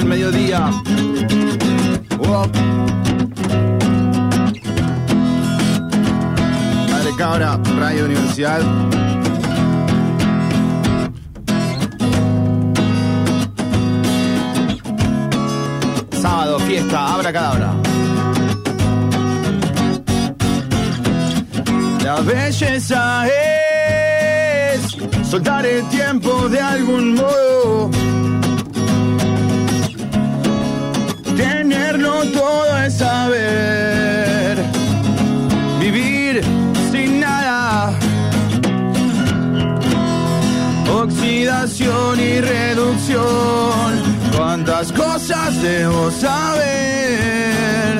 el 0.00 0.06
mediodía. 0.06 0.70
Oh. 2.18 2.46
Dale 6.90 7.16
cabra, 7.16 7.58
Radio 7.78 8.06
Universidad. 8.06 8.60
Sábado, 16.12 16.58
fiesta, 16.60 17.14
abra 17.14 17.32
cadabra. 17.32 17.74
La 22.04 22.20
belleza 22.20 23.26
es 24.72 24.96
soltar 25.28 25.66
el 25.66 25.86
tiempo 25.88 26.48
de 26.48 26.60
algún 26.60 27.14
modo 27.14 27.90
Oxidación 41.10 42.20
y 42.20 42.40
reducción. 42.40 43.90
¿Cuántas 44.36 44.92
cosas 44.92 45.60
debo 45.60 46.08
saber? 46.10 47.98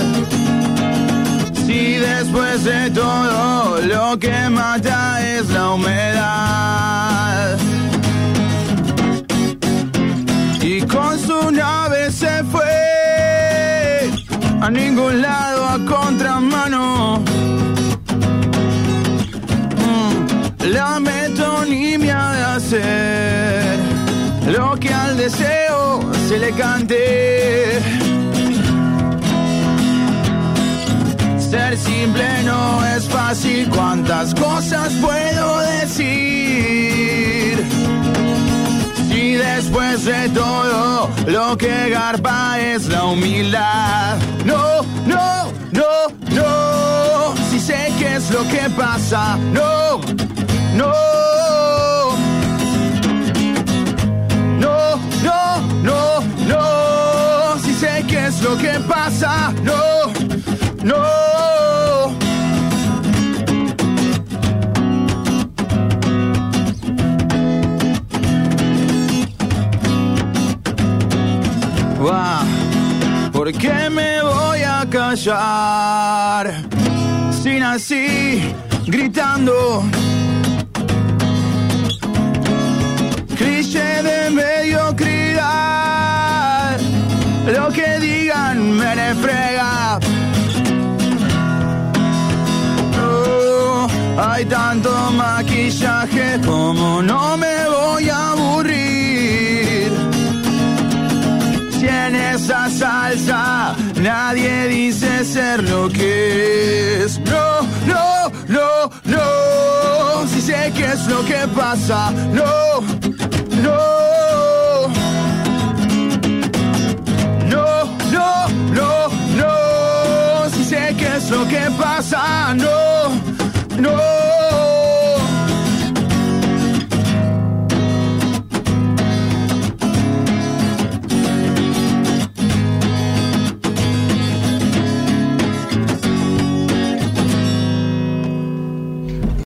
Si 1.66 1.96
después 1.96 2.62
de 2.64 2.90
todo 2.90 3.80
lo 3.82 4.16
que 4.18 4.48
mata 4.48 5.20
es 5.26 5.50
la 5.50 5.70
humedad. 5.72 7.58
Y 10.62 10.80
con 10.82 11.18
su 11.18 11.50
nave 11.50 12.12
se 12.12 12.44
fue 12.44 14.10
a 14.60 14.70
ningún 14.70 15.20
lado 15.20 15.64
a 15.64 15.78
contramano. 15.84 16.79
Lo 22.72 22.78
que 24.78 24.92
al 24.92 25.16
deseo 25.16 26.02
se 26.28 26.38
le 26.38 26.52
cante. 26.52 27.80
Ser 31.38 31.76
simple 31.76 32.44
no 32.44 32.86
es 32.86 33.08
fácil, 33.08 33.68
cuántas 33.70 34.32
cosas 34.34 34.92
puedo 35.00 35.58
decir. 35.80 37.58
Si 39.08 39.32
después 39.32 40.04
de 40.04 40.28
todo 40.28 41.10
lo 41.26 41.56
que 41.56 41.90
garpa 41.90 42.60
es 42.60 42.86
la 42.86 43.02
humildad. 43.04 44.16
No, 44.44 44.82
no, 45.06 45.50
no, 45.72 46.06
no. 46.30 47.34
Si 47.50 47.58
sé 47.58 47.92
qué 47.98 48.14
es 48.16 48.30
lo 48.30 48.46
que 48.48 48.70
pasa. 48.76 49.36
No. 49.52 50.00
No, 50.76 51.19
¿Por 73.40 73.52
qué 73.52 73.88
me 73.88 74.20
voy 74.22 74.60
a 74.60 74.86
callar? 74.90 76.44
Sin 77.42 77.62
así, 77.62 78.52
gritando. 78.86 79.82
Cliché 83.38 84.02
de 84.02 84.28
mediocridad. 84.28 85.40
Lo 87.56 87.72
que 87.72 87.98
digan 87.98 88.76
me 88.76 88.94
le 88.94 89.14
frega. 89.14 89.98
Oh, 93.02 93.86
hay 94.18 94.44
tanto 94.44 94.90
maquillaje 95.12 96.38
como 96.44 97.00
no 97.00 97.19
nadie 103.30 104.68
dice 104.68 105.24
ser 105.24 105.62
lo 105.68 105.88
que 105.88 107.02
es. 107.04 107.18
No, 107.20 107.62
no, 107.86 108.30
no, 108.48 108.90
no. 109.04 110.26
Si 110.28 110.40
sé 110.40 110.72
qué 110.74 110.86
es 110.92 111.06
lo 111.06 111.24
que 111.24 111.46
pasa. 111.54 112.10
No, 112.32 112.80
no. 113.62 114.88
No, 117.48 117.84
no, 118.10 118.48
no, 118.72 119.08
no. 119.40 120.50
Si 120.50 120.64
sé 120.64 120.94
qué 120.98 121.16
es 121.16 121.30
lo 121.30 121.46
que 121.46 121.70
pasa. 121.78 122.54
No, 122.54 123.10
no. 123.78 124.29